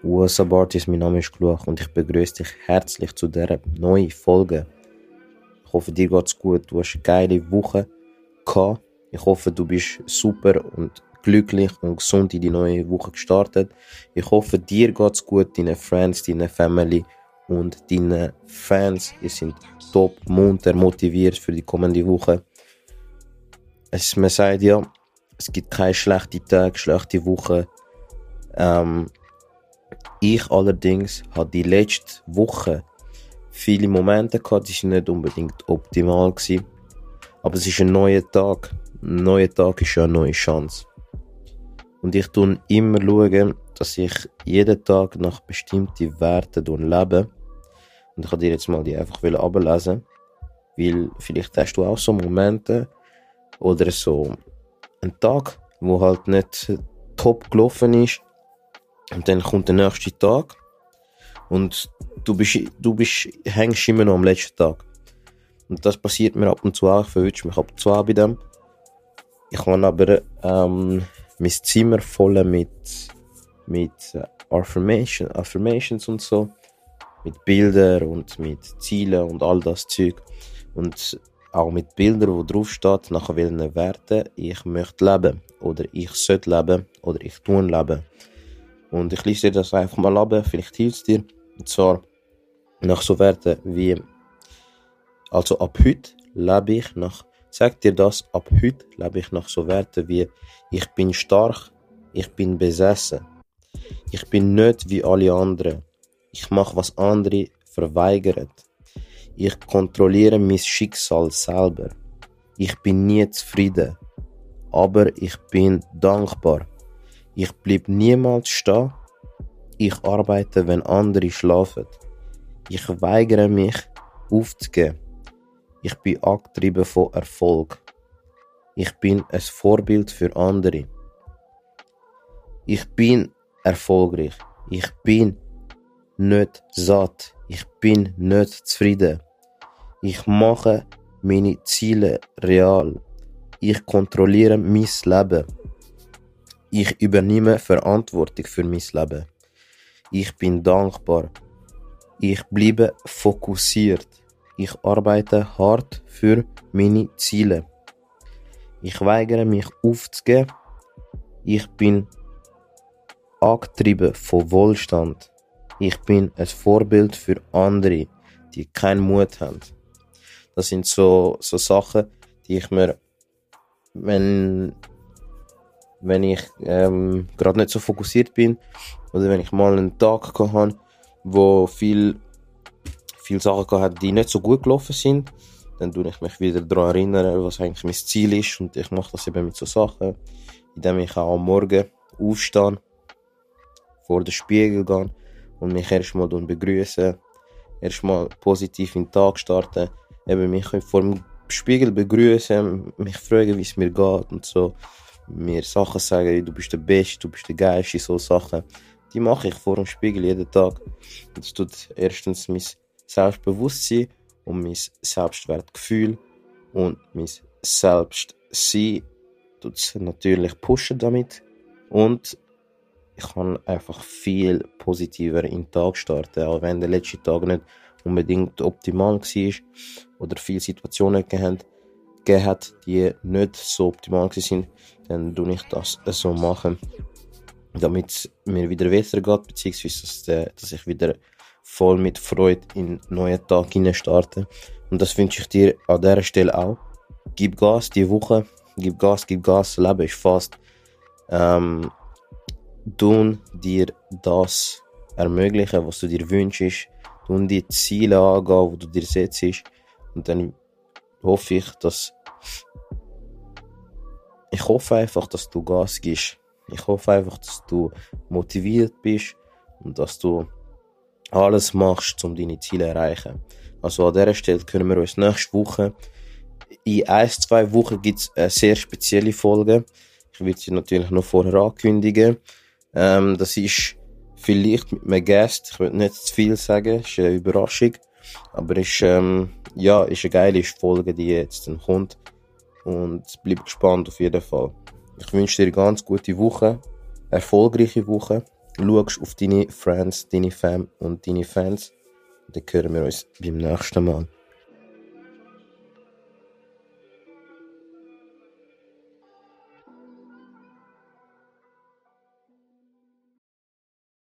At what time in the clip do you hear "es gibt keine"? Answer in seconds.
25.36-25.92